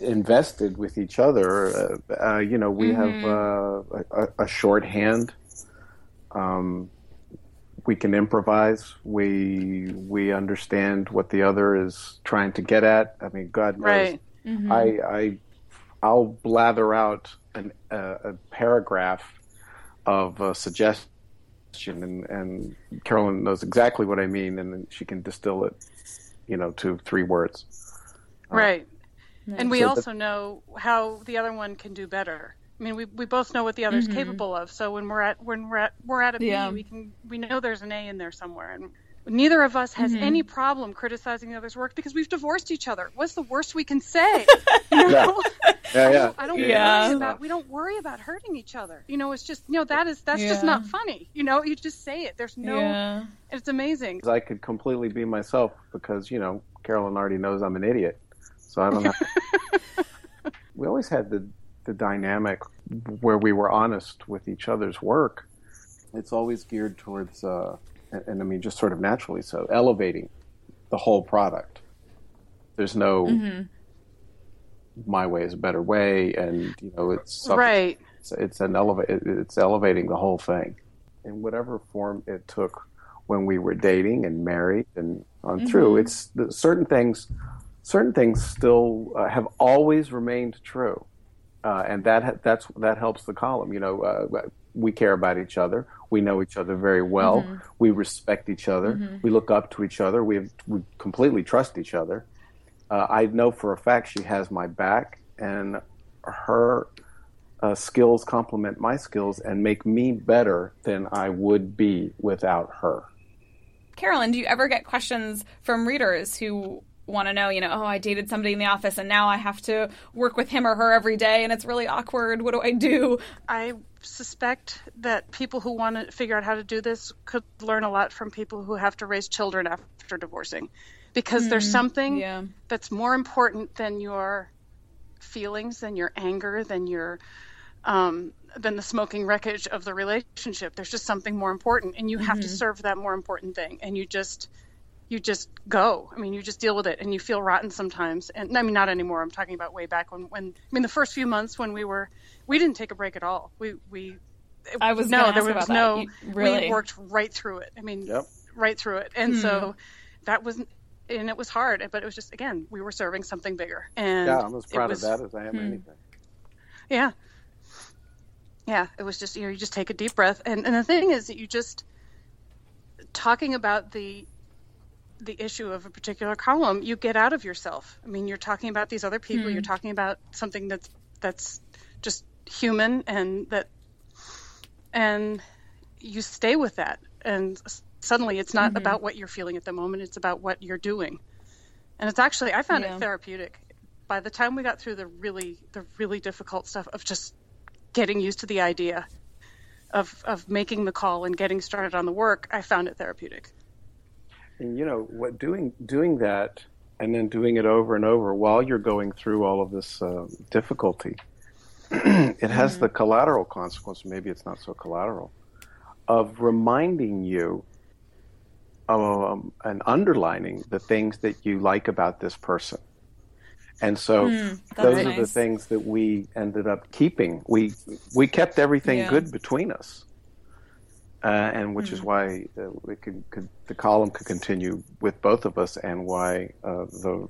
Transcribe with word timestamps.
invested 0.02 0.76
with 0.76 0.98
each 0.98 1.18
other. 1.18 2.00
Uh, 2.10 2.14
uh, 2.24 2.38
you 2.38 2.58
know, 2.58 2.70
we 2.70 2.90
mm-hmm. 2.90 3.20
have 3.20 4.20
uh, 4.20 4.28
a, 4.38 4.44
a 4.44 4.48
shorthand. 4.48 5.32
Um, 6.32 6.90
we 7.86 7.96
can 7.96 8.14
improvise. 8.14 8.94
We 9.04 9.92
we 9.94 10.32
understand 10.32 11.08
what 11.08 11.30
the 11.30 11.42
other 11.42 11.76
is 11.76 12.20
trying 12.24 12.52
to 12.52 12.62
get 12.62 12.84
at. 12.84 13.16
I 13.20 13.28
mean, 13.28 13.50
God 13.50 13.78
knows. 13.78 13.84
Right. 13.84 14.20
Mm-hmm. 14.44 14.72
I 14.72 14.82
I 15.02 15.38
I'll 16.02 16.36
blather 16.42 16.94
out 16.94 17.34
an, 17.54 17.72
uh, 17.90 18.16
a 18.24 18.32
paragraph 18.50 19.40
of 20.04 20.40
a 20.40 20.54
suggestion, 20.54 21.08
and 21.86 22.28
and 22.28 22.76
Carolyn 23.04 23.44
knows 23.44 23.62
exactly 23.62 24.06
what 24.06 24.18
I 24.18 24.26
mean, 24.26 24.58
and 24.58 24.86
she 24.90 25.04
can 25.04 25.22
distill 25.22 25.64
it, 25.64 25.74
you 26.46 26.56
know, 26.56 26.72
to 26.72 26.98
three 27.04 27.22
words. 27.22 27.64
Right. 28.48 28.86
Uh, 29.50 29.56
and 29.58 29.70
we 29.70 29.80
so 29.80 29.88
also 29.88 30.10
the, 30.10 30.14
know 30.14 30.62
how 30.76 31.22
the 31.24 31.38
other 31.38 31.52
one 31.52 31.76
can 31.76 31.94
do 31.94 32.06
better. 32.06 32.56
I 32.78 32.82
mean, 32.82 32.96
we, 32.96 33.04
we 33.06 33.24
both 33.24 33.54
know 33.54 33.64
what 33.64 33.74
the 33.74 33.86
other's 33.86 34.06
mm-hmm. 34.06 34.16
capable 34.16 34.54
of. 34.54 34.70
So 34.70 34.92
when 34.92 35.08
we're 35.08 35.22
at 35.22 35.42
when 35.42 35.68
we're 35.68 35.78
at 35.78 35.94
we're 36.04 36.22
at 36.22 36.34
a 36.34 36.38
B, 36.38 36.48
yeah. 36.48 36.70
we 36.70 36.82
can 36.82 37.12
we 37.28 37.38
know 37.38 37.60
there's 37.60 37.82
an 37.82 37.90
A 37.90 38.08
in 38.08 38.18
there 38.18 38.32
somewhere, 38.32 38.72
and 38.72 38.90
neither 39.26 39.62
of 39.62 39.76
us 39.76 39.92
has 39.94 40.12
mm-hmm. 40.12 40.22
any 40.22 40.42
problem 40.42 40.92
criticizing 40.92 41.50
the 41.50 41.56
other's 41.56 41.76
work 41.76 41.94
because 41.94 42.14
we've 42.14 42.28
divorced 42.28 42.70
each 42.70 42.86
other. 42.86 43.10
What's 43.14 43.34
the 43.34 43.42
worst 43.42 43.74
we 43.74 43.84
can 43.84 44.00
say? 44.00 44.46
You 44.92 45.08
know? 45.08 45.42
yeah. 45.64 45.72
yeah, 45.94 46.10
yeah. 46.10 46.32
I 46.38 46.46
don't, 46.46 46.58
yeah. 46.60 47.08
worry 47.08 47.16
about 47.16 47.40
we 47.40 47.48
don't 47.48 47.68
worry 47.68 47.98
about 47.98 48.20
hurting 48.20 48.56
each 48.56 48.76
other. 48.76 49.04
You 49.08 49.16
know, 49.16 49.32
it's 49.32 49.42
just 49.42 49.64
you 49.68 49.74
know 49.74 49.84
that 49.84 50.06
is 50.06 50.20
that's 50.20 50.40
yeah. 50.40 50.48
just 50.48 50.62
not 50.62 50.86
funny. 50.86 51.28
You 51.34 51.42
know, 51.42 51.64
you 51.64 51.74
just 51.74 52.04
say 52.04 52.22
it. 52.22 52.36
There's 52.36 52.56
no. 52.56 52.78
Yeah. 52.78 53.24
It's 53.50 53.68
amazing. 53.68 54.22
I 54.26 54.38
could 54.38 54.62
completely 54.62 55.08
be 55.08 55.24
myself 55.24 55.72
because 55.92 56.30
you 56.30 56.38
know 56.38 56.62
Carolyn 56.84 57.16
already 57.16 57.36
knows 57.36 57.62
I'm 57.62 57.74
an 57.74 57.82
idiot, 57.82 58.18
so 58.56 58.80
I 58.80 58.90
don't 58.90 59.04
have. 59.04 59.16
we 60.76 60.86
always 60.86 61.08
had 61.08 61.30
the 61.30 61.46
the 61.86 61.94
dynamic 61.94 62.60
where 63.20 63.38
we 63.38 63.52
were 63.52 63.70
honest 63.70 64.28
with 64.28 64.48
each 64.48 64.68
other's 64.68 65.00
work, 65.00 65.48
it's 66.14 66.32
always 66.32 66.64
geared 66.64 66.98
towards, 66.98 67.44
uh, 67.44 67.76
and, 68.12 68.22
and, 68.26 68.42
I 68.42 68.44
mean, 68.44 68.60
just 68.60 68.78
sort 68.78 68.92
of 68.92 69.00
naturally 69.00 69.42
so, 69.42 69.66
elevating 69.72 70.28
the 70.90 70.96
whole 70.96 71.22
product. 71.22 71.80
There's 72.76 72.94
no 72.94 73.26
mm-hmm. 73.26 73.62
my 75.10 75.26
way 75.26 75.42
is 75.42 75.54
a 75.54 75.56
better 75.56 75.82
way, 75.82 76.34
and 76.34 76.74
you 76.80 76.92
know, 76.96 77.10
it's 77.10 77.48
right. 77.48 77.98
It's, 78.18 78.32
it's 78.32 78.60
an 78.60 78.76
elevate. 78.76 79.08
It's 79.08 79.56
elevating 79.56 80.06
the 80.06 80.16
whole 80.16 80.38
thing 80.38 80.76
in 81.24 81.42
whatever 81.42 81.80
form 81.92 82.22
it 82.26 82.46
took 82.46 82.86
when 83.26 83.46
we 83.46 83.58
were 83.58 83.74
dating 83.74 84.26
and 84.26 84.44
married 84.44 84.86
and 84.94 85.24
on 85.42 85.58
mm-hmm. 85.58 85.66
through. 85.68 85.96
It's 85.96 86.30
certain 86.50 86.84
things. 86.84 87.28
Certain 87.82 88.12
things 88.12 88.44
still 88.44 89.12
uh, 89.16 89.28
have 89.28 89.46
always 89.58 90.10
remained 90.10 90.58
true 90.64 91.06
uh, 91.66 91.84
and 91.88 92.04
that 92.04 92.44
that's 92.44 92.66
that 92.76 92.96
helps 92.96 93.24
the 93.24 93.32
column. 93.34 93.72
You 93.72 93.80
know, 93.80 94.02
uh, 94.02 94.42
we 94.74 94.92
care 94.92 95.12
about 95.12 95.36
each 95.36 95.58
other. 95.58 95.84
We 96.10 96.20
know 96.20 96.40
each 96.40 96.56
other 96.56 96.76
very 96.76 97.02
well. 97.02 97.42
Mm-hmm. 97.42 97.56
We 97.80 97.90
respect 97.90 98.48
each 98.48 98.68
other. 98.68 98.92
Mm-hmm. 98.92 99.16
We 99.22 99.30
look 99.30 99.50
up 99.50 99.72
to 99.72 99.82
each 99.82 100.00
other. 100.00 100.22
We 100.22 100.36
have, 100.36 100.50
we 100.68 100.82
completely 100.98 101.42
trust 101.42 101.76
each 101.76 101.92
other. 101.92 102.24
Uh, 102.88 103.06
I 103.10 103.26
know 103.26 103.50
for 103.50 103.72
a 103.72 103.76
fact 103.76 104.08
she 104.16 104.22
has 104.22 104.48
my 104.48 104.68
back, 104.68 105.18
and 105.38 105.80
her 106.22 106.86
uh, 107.60 107.74
skills 107.74 108.22
complement 108.22 108.78
my 108.78 108.96
skills 108.96 109.40
and 109.40 109.64
make 109.64 109.84
me 109.84 110.12
better 110.12 110.72
than 110.84 111.08
I 111.10 111.30
would 111.30 111.76
be 111.76 112.12
without 112.20 112.70
her. 112.80 113.02
Carolyn, 113.96 114.30
do 114.30 114.38
you 114.38 114.44
ever 114.44 114.68
get 114.68 114.84
questions 114.84 115.44
from 115.62 115.88
readers 115.88 116.36
who 116.36 116.84
want 117.06 117.28
to 117.28 117.32
know, 117.32 117.48
you 117.48 117.60
know, 117.60 117.70
oh, 117.70 117.84
I 117.84 117.98
dated 117.98 118.28
somebody 118.28 118.52
in 118.52 118.58
the 118.58 118.66
office 118.66 118.98
and 118.98 119.08
now 119.08 119.28
I 119.28 119.36
have 119.36 119.60
to 119.62 119.90
work 120.12 120.36
with 120.36 120.48
him 120.48 120.66
or 120.66 120.74
her 120.74 120.92
every 120.92 121.16
day 121.16 121.44
and 121.44 121.52
it's 121.52 121.64
really 121.64 121.86
awkward. 121.86 122.42
What 122.42 122.52
do 122.52 122.60
I 122.60 122.72
do? 122.72 123.18
I 123.48 123.74
suspect 124.02 124.80
that 124.98 125.30
people 125.30 125.60
who 125.60 125.72
want 125.72 125.96
to 125.96 126.12
figure 126.12 126.36
out 126.36 126.44
how 126.44 126.54
to 126.54 126.64
do 126.64 126.80
this 126.80 127.12
could 127.24 127.44
learn 127.60 127.84
a 127.84 127.90
lot 127.90 128.12
from 128.12 128.30
people 128.30 128.62
who 128.62 128.74
have 128.74 128.96
to 128.98 129.06
raise 129.06 129.28
children 129.28 129.66
after 129.66 130.16
divorcing 130.16 130.68
because 131.14 131.42
mm-hmm. 131.42 131.50
there's 131.50 131.70
something 131.70 132.18
yeah. 132.18 132.42
that's 132.68 132.90
more 132.90 133.14
important 133.14 133.74
than 133.76 134.00
your 134.00 134.50
feelings, 135.20 135.80
than 135.80 135.96
your 135.96 136.12
anger, 136.16 136.62
than 136.64 136.86
your 136.86 137.18
um, 137.84 138.32
than 138.56 138.76
the 138.76 138.82
smoking 138.82 139.26
wreckage 139.26 139.66
of 139.66 139.84
the 139.84 139.94
relationship. 139.94 140.74
There's 140.74 140.90
just 140.90 141.06
something 141.06 141.36
more 141.36 141.50
important, 141.50 141.94
and 141.98 142.10
you 142.10 142.18
have 142.18 142.38
mm-hmm. 142.38 142.42
to 142.42 142.48
serve 142.48 142.82
that 142.82 142.98
more 142.98 143.14
important 143.14 143.54
thing. 143.54 143.78
And 143.82 143.96
you 143.96 144.06
just 144.06 144.48
you 145.08 145.20
just 145.20 145.48
go. 145.68 146.10
I 146.14 146.18
mean, 146.18 146.32
you 146.32 146.42
just 146.42 146.60
deal 146.60 146.74
with 146.74 146.86
it, 146.86 146.98
and 147.00 147.12
you 147.12 147.20
feel 147.20 147.40
rotten 147.40 147.70
sometimes. 147.70 148.30
And 148.30 148.56
I 148.56 148.62
mean, 148.62 148.74
not 148.74 148.88
anymore. 148.88 149.22
I'm 149.22 149.30
talking 149.30 149.54
about 149.54 149.72
way 149.72 149.86
back 149.86 150.10
when, 150.10 150.22
when 150.22 150.54
I 150.56 150.74
mean, 150.74 150.82
the 150.82 150.88
first 150.88 151.14
few 151.14 151.26
months 151.26 151.58
when 151.58 151.72
we 151.72 151.84
were, 151.84 152.10
we 152.46 152.58
didn't 152.58 152.76
take 152.76 152.90
a 152.90 152.94
break 152.94 153.16
at 153.16 153.22
all. 153.22 153.52
We 153.58 153.74
we. 153.90 154.16
I 154.80 154.94
was 154.94 155.08
no, 155.08 155.30
there 155.30 155.44
was 155.44 155.68
no. 155.68 155.98
You, 155.98 156.10
really, 156.24 156.62
we 156.62 156.70
worked 156.70 156.94
right 156.98 157.32
through 157.32 157.58
it. 157.58 157.70
I 157.78 157.82
mean, 157.82 158.06
yep. 158.06 158.24
right 158.56 158.76
through 158.76 158.98
it, 158.98 159.12
and 159.14 159.34
hmm. 159.34 159.40
so 159.40 159.76
that 160.24 160.42
was, 160.42 160.56
and 161.08 161.28
it 161.28 161.36
was 161.36 161.48
hard. 161.48 161.86
But 161.92 162.02
it 162.02 162.06
was 162.06 162.16
just 162.16 162.32
again, 162.32 162.66
we 162.68 162.80
were 162.80 162.90
serving 162.90 163.22
something 163.22 163.56
bigger, 163.56 163.88
and 163.96 164.26
yeah, 164.26 164.40
I'm 164.40 164.54
as 164.56 164.66
proud 164.66 164.90
was, 164.90 165.04
of 165.04 165.18
that 165.18 165.24
as 165.24 165.34
I 165.36 165.46
am 165.46 165.52
hmm. 165.52 165.58
anything. 165.58 165.94
Yeah, 166.90 167.12
yeah, 168.66 168.88
it 168.98 169.04
was 169.04 169.18
just 169.20 169.36
you 169.36 169.42
know 169.42 169.48
you 169.50 169.56
just 169.56 169.72
take 169.72 169.90
a 169.90 169.94
deep 169.94 170.16
breath, 170.16 170.42
and 170.44 170.66
and 170.66 170.74
the 170.74 170.82
thing 170.82 171.12
is 171.12 171.28
that 171.28 171.36
you 171.36 171.46
just 171.46 171.84
talking 173.12 173.54
about 173.54 173.92
the 173.92 174.26
the 175.20 175.36
issue 175.38 175.72
of 175.72 175.86
a 175.86 175.90
particular 175.90 176.36
column, 176.36 176.82
you 176.82 176.96
get 176.96 177.16
out 177.16 177.32
of 177.32 177.44
yourself. 177.44 177.98
I 178.04 178.08
mean, 178.08 178.28
you're 178.28 178.36
talking 178.36 178.70
about 178.70 178.88
these 178.88 179.04
other 179.04 179.18
people. 179.18 179.46
Hmm. 179.46 179.52
You're 179.52 179.62
talking 179.62 179.90
about 179.90 180.18
something 180.32 180.68
that's 180.68 180.88
that's 181.20 181.60
just 182.02 182.24
human, 182.44 183.04
and 183.06 183.48
that 183.50 183.68
and 184.92 185.42
you 186.00 186.22
stay 186.22 186.56
with 186.56 186.76
that. 186.76 187.00
And 187.22 187.60
suddenly, 188.00 188.38
it's 188.38 188.54
not 188.54 188.70
mm-hmm. 188.70 188.78
about 188.78 189.02
what 189.02 189.16
you're 189.16 189.28
feeling 189.28 189.56
at 189.56 189.64
the 189.64 189.72
moment. 189.72 190.02
It's 190.02 190.16
about 190.16 190.40
what 190.40 190.62
you're 190.62 190.78
doing. 190.78 191.18
And 191.98 192.08
it's 192.08 192.18
actually 192.18 192.52
I 192.52 192.62
found 192.62 192.84
yeah. 192.84 192.96
it 192.96 193.00
therapeutic. 193.00 193.58
by 194.06 194.20
the 194.20 194.30
time 194.30 194.54
we 194.54 194.62
got 194.62 194.78
through 194.78 194.96
the 194.96 195.06
really 195.06 195.56
the 195.72 195.84
really 195.98 196.20
difficult 196.20 196.66
stuff 196.66 196.86
of 196.92 197.04
just 197.04 197.34
getting 197.92 198.20
used 198.20 198.40
to 198.40 198.46
the 198.46 198.60
idea 198.60 199.06
of 199.90 200.22
of 200.26 200.48
making 200.48 200.84
the 200.84 200.92
call 200.92 201.24
and 201.24 201.36
getting 201.36 201.60
started 201.60 201.94
on 201.94 202.06
the 202.06 202.12
work, 202.12 202.48
I 202.50 202.62
found 202.62 202.88
it 202.88 202.96
therapeutic. 202.96 203.50
And 204.58 204.78
you 204.78 204.84
know 204.84 205.00
what 205.10 205.38
doing 205.38 205.72
doing 205.84 206.18
that 206.18 206.64
and 206.98 207.14
then 207.14 207.28
doing 207.28 207.56
it 207.56 207.66
over 207.66 207.94
and 207.94 208.04
over 208.04 208.34
while 208.34 208.62
you're 208.62 208.78
going 208.78 209.12
through 209.12 209.44
all 209.44 209.60
of 209.60 209.70
this 209.70 210.00
uh, 210.00 210.26
difficulty, 210.50 211.16
it 211.90 212.50
has 212.50 212.72
mm-hmm. 212.72 212.84
the 212.84 212.88
collateral 212.88 213.44
consequence. 213.44 214.04
Maybe 214.04 214.30
it's 214.30 214.46
not 214.46 214.58
so 214.58 214.72
collateral 214.74 215.30
of 216.08 216.40
reminding 216.40 217.24
you 217.24 217.64
um, 218.88 219.52
and 219.64 219.82
underlining 219.86 220.64
the 220.70 220.78
things 220.78 221.18
that 221.18 221.44
you 221.44 221.58
like 221.58 221.88
about 221.88 222.20
this 222.20 222.36
person. 222.36 222.78
And 223.80 223.98
so 223.98 224.26
mm, 224.26 224.58
those 224.76 224.96
nice. 224.96 225.06
are 225.06 225.20
the 225.20 225.26
things 225.26 225.66
that 225.66 225.80
we 225.80 226.28
ended 226.34 226.66
up 226.66 226.90
keeping. 226.92 227.42
We 227.46 227.74
we 228.14 228.26
kept 228.26 228.58
everything 228.58 229.00
yeah. 229.00 229.10
good 229.10 229.30
between 229.30 229.70
us, 229.70 230.06
uh, 231.24 231.50
and 231.54 231.74
which 231.74 231.90
mm. 231.90 231.92
is 231.94 232.02
why 232.02 232.46
uh, 232.58 232.70
we 232.82 232.96
could, 232.96 233.22
could, 233.30 233.48
the 233.66 233.74
column 233.74 234.10
could 234.10 234.26
continue 234.26 234.82
with 235.00 235.20
both 235.22 235.44
of 235.44 235.58
us, 235.58 235.76
and 235.78 236.04
why 236.06 236.50
uh, 236.64 236.84
the 236.84 237.28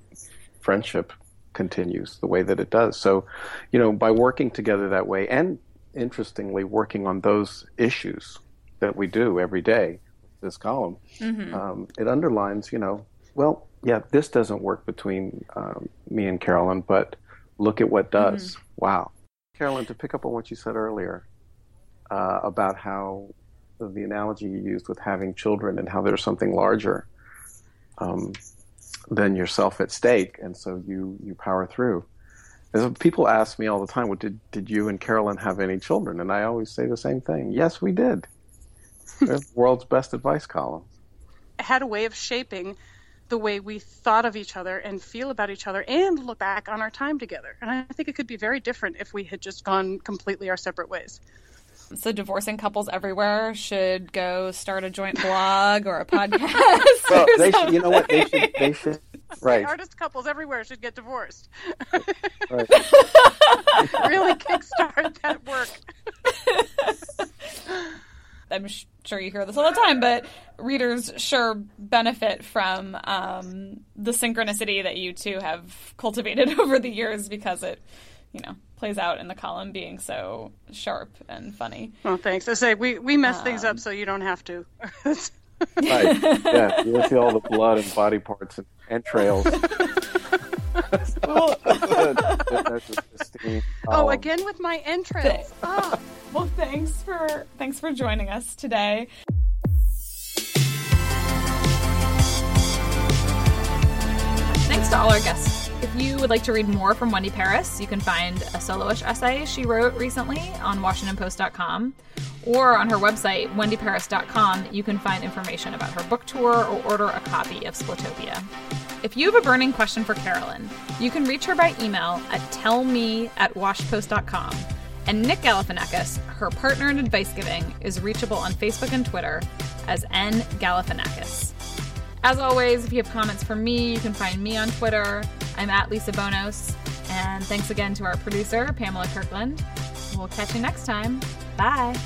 friendship 0.61 1.13
continues 1.53 2.19
the 2.19 2.27
way 2.27 2.43
that 2.43 2.61
it 2.61 2.71
does. 2.71 2.97
So, 2.97 3.25
you 3.73 3.79
know, 3.79 3.93
by 3.93 4.11
working 4.11 4.51
together 4.51 4.89
that 4.91 5.07
way, 5.07 5.27
and 5.29 5.59
interestingly, 5.95 6.65
working 6.65 7.07
on 7.07 7.21
those 7.21 7.67
issues 7.79 8.39
that 8.81 8.95
we 8.95 9.07
do 9.07 9.41
every 9.41 9.63
day, 9.63 9.99
this 10.43 10.59
column, 10.59 10.97
mm-hmm. 11.19 11.55
um, 11.55 11.89
it 11.99 12.07
underlines, 12.07 12.73
you 12.73 12.79
know, 12.79 13.07
well, 13.35 13.67
yeah, 13.83 14.01
this 14.11 14.29
doesn't 14.29 14.61
work 14.61 14.85
between 14.85 15.45
um, 15.55 15.89
me 16.11 16.27
and 16.27 16.41
Carolyn, 16.41 16.83
but 16.83 17.17
look 17.59 17.81
at 17.81 17.89
what 17.89 18.11
does. 18.11 18.57
Mm-hmm. 18.57 18.63
Wow. 18.77 19.11
Carolyn, 19.57 19.87
to 19.87 19.95
pick 19.95 20.13
up 20.13 20.27
on 20.27 20.33
what 20.33 20.51
you 20.51 20.57
said 20.57 20.77
earlier 20.77 21.27
uh, 22.11 22.41
about 22.43 22.77
how 22.77 23.29
the 23.79 24.03
analogy 24.03 24.47
you 24.47 24.59
used 24.59 24.89
with 24.89 24.99
having 24.99 25.35
children 25.35 25.79
and 25.79 25.89
how 25.89 26.03
there's 26.03 26.23
something 26.23 26.55
larger 26.55 27.07
um, 27.99 28.33
than 29.11 29.37
yourself 29.37 29.81
at 29.81 29.91
stake, 29.91 30.39
and 30.43 30.57
so 30.57 30.83
you, 30.87 31.17
you 31.23 31.35
power 31.35 31.67
through. 31.67 32.05
People 32.99 33.27
ask 33.27 33.59
me 33.59 33.69
all 33.69 33.81
the 33.81 33.91
time, 33.91 34.09
well, 34.09 34.17
did, 34.17 34.39
did 34.51 34.69
you 34.69 34.89
and 34.89 35.01
Carolyn 35.01 35.39
have 35.39 35.61
any 35.61 35.79
children? 35.79 36.21
And 36.21 36.31
I 36.31 36.43
always 36.43 36.71
say 36.71 36.87
the 36.87 36.97
same 36.97 37.23
thing. 37.23 37.53
Yes, 37.53 37.81
we 37.81 37.93
did. 37.93 38.27
the 39.21 39.43
world's 39.55 39.85
best 39.85 40.13
advice 40.13 40.45
column. 40.45 40.85
had 41.59 41.81
a 41.81 41.87
way 41.87 42.05
of 42.05 42.15
shaping 42.15 42.77
the 43.29 43.39
way 43.39 43.61
we 43.61 43.79
thought 43.79 44.25
of 44.25 44.37
each 44.37 44.57
other 44.57 44.79
and 44.79 45.03
feel 45.03 45.31
about 45.31 45.51
each 45.51 45.67
other 45.67 45.85
and 45.89 46.25
look 46.25 46.39
back 46.39 46.69
on 46.69 46.81
our 46.81 46.91
time 46.91 47.19
together. 47.19 47.57
And 47.61 47.71
I 47.71 47.83
think 47.95 48.09
it 48.09 48.15
could 48.15 48.27
be 48.27 48.37
very 48.37 48.61
different 48.61 48.97
if 49.01 49.13
we 49.13 49.25
had 49.25 49.41
just 49.41 49.65
gone 49.65 49.99
completely 49.99 50.51
our 50.51 50.57
separate 50.57 50.89
ways. 50.89 51.21
So 51.95 52.13
divorcing 52.13 52.57
couples 52.57 52.89
everywhere 52.89 53.55
should 53.55 54.13
go 54.13 54.51
start 54.51 54.83
a 54.85 54.91
joint 54.91 55.21
blog 55.21 55.87
or 55.87 56.01
a 56.01 56.05
podcast. 56.05 57.11
well, 57.11 57.27
they 57.39 57.53
should, 57.53 57.73
you 57.73 57.81
know 57.81 57.91
what? 57.91 58.09
They 58.09 58.25
should. 58.25 58.53
They 58.59 58.73
should. 58.73 59.01
Right. 59.41 59.65
Artist 59.65 59.97
couples 59.97 60.27
everywhere 60.27 60.65
should 60.65 60.81
get 60.81 60.95
divorced. 60.95 61.49
Right. 61.93 62.69
really 64.09 64.35
kickstart 64.35 65.21
that 65.23 65.45
work. 65.47 65.69
I'm 68.51 68.67
sure 69.05 69.19
you 69.19 69.31
hear 69.31 69.45
this 69.45 69.57
all 69.57 69.69
the 69.69 69.77
time, 69.77 70.01
but 70.01 70.27
readers 70.59 71.13
sure 71.17 71.55
benefit 71.79 72.45
from 72.45 72.97
um, 73.05 73.81
the 73.97 74.13
synchronicity 74.13 74.83
that 74.85 74.97
you 74.97 75.13
two 75.13 75.39
have 75.41 75.95
cultivated 75.97 76.49
over 76.61 76.79
the 76.79 76.91
years 76.91 77.29
because 77.29 77.63
it, 77.63 77.81
you 78.33 78.41
know, 78.41 78.55
plays 78.77 78.99
out 78.99 79.19
in 79.19 79.29
the 79.29 79.35
column 79.35 79.73
being 79.73 79.99
so 79.99 80.53
sharp 80.73 81.11
and 81.29 81.55
funny. 81.55 81.93
Well, 82.03 82.17
thanks. 82.17 82.49
I 82.49 82.55
say 82.55 82.75
we 82.75 82.99
we 82.99 83.17
mess 83.17 83.39
um, 83.39 83.45
things 83.45 83.65
up 83.65 83.73
um, 83.73 83.79
so 83.79 83.91
you 83.91 84.05
don't 84.05 84.21
have 84.21 84.45
to. 84.45 84.65
right. 85.05 86.23
Yeah. 86.23 86.83
You 86.83 87.03
see 87.09 87.17
all 87.17 87.33
the 87.33 87.41
blood 87.41 87.79
and 87.79 87.95
body 87.95 88.19
parts 88.19 88.59
and 88.59 88.67
entrails. 88.89 89.47
oh, 93.89 94.11
again 94.11 94.45
with 94.45 94.61
my 94.61 94.83
entrails. 94.85 95.53
Oh. 95.63 95.99
Well, 96.33 96.51
thanks 96.57 97.03
for 97.03 97.47
thanks 97.57 97.81
for 97.81 97.93
joining 97.93 98.29
us 98.29 98.55
today. 98.55 99.09
Thanks 104.69 104.89
to 104.91 104.99
all 104.99 105.11
our 105.11 105.21
guests. 105.21 105.66
If 105.87 106.03
you 106.03 106.17
would 106.17 106.31
like 106.31 106.43
to 106.43 106.53
read 106.53 106.67
more 106.67 106.95
from 106.95 107.13
Wendy 107.13 107.31
Paris, 107.31 107.81
you 107.81 107.87
can 107.87 108.01
find 108.01 108.37
a 108.43 108.59
soloish 108.59 109.07
essay 109.07 109.45
she 109.45 109.65
wrote 109.65 109.95
recently 109.95 110.41
on 110.61 110.81
WashingtonPost.com 110.81 111.95
or 112.45 112.77
on 112.77 112.91
her 112.91 112.97
website, 112.97 113.55
wendyparis.com, 113.55 114.67
you 114.73 114.83
can 114.83 114.99
find 114.99 115.23
information 115.23 115.75
about 115.75 115.91
her 115.91 116.03
book 116.09 116.27
tour 116.27 116.65
or 116.65 116.83
order 116.83 117.05
a 117.05 117.21
copy 117.21 117.67
of 117.67 117.75
Splitopia. 117.75 118.43
If 119.05 119.17
you 119.17 119.31
have 119.31 119.41
a 119.41 119.45
burning 119.45 119.73
question 119.73 120.03
for 120.03 120.15
Carolyn, 120.15 120.69
you 120.99 121.13
can 121.13 121.25
reach 121.25 121.45
her 121.45 121.55
by 121.55 121.73
email 121.81 122.21
at 122.33 122.41
tellme 122.51 123.31
at 123.37 123.55
washpost.com. 123.55 124.57
And 125.07 125.23
Nick 125.23 125.39
Galifianakis, 125.39 126.19
her 126.25 126.51
partner 126.51 126.91
in 126.91 126.99
advice 126.99 127.33
giving, 127.33 127.65
is 127.81 128.01
reachable 128.01 128.39
on 128.39 128.55
Facebook 128.55 128.93
and 128.93 129.07
Twitter 129.07 129.41
as 129.87 130.05
N 130.11 130.33
Galifianakis. 130.59 131.46
As 132.29 132.41
always, 132.41 132.85
if 132.85 132.93
you 132.93 133.01
have 133.01 133.13
comments 133.13 133.45
for 133.45 133.55
me, 133.55 133.93
you 133.93 134.01
can 134.01 134.13
find 134.13 134.43
me 134.43 134.57
on 134.57 134.69
Twitter. 134.71 135.23
I'm 135.57 135.71
at 135.71 135.93
Lisa 135.93 136.11
Bonos. 136.11 136.75
And 137.09 137.45
thanks 137.45 137.71
again 137.71 137.95
to 137.95 138.05
our 138.05 138.17
producer, 138.17 138.73
Pamela 138.73 139.07
Kirkland. 139.15 139.65
We'll 140.17 140.27
catch 140.27 140.53
you 140.53 140.61
next 140.61 140.87
time. 140.87 141.21
Bye. 141.57 141.97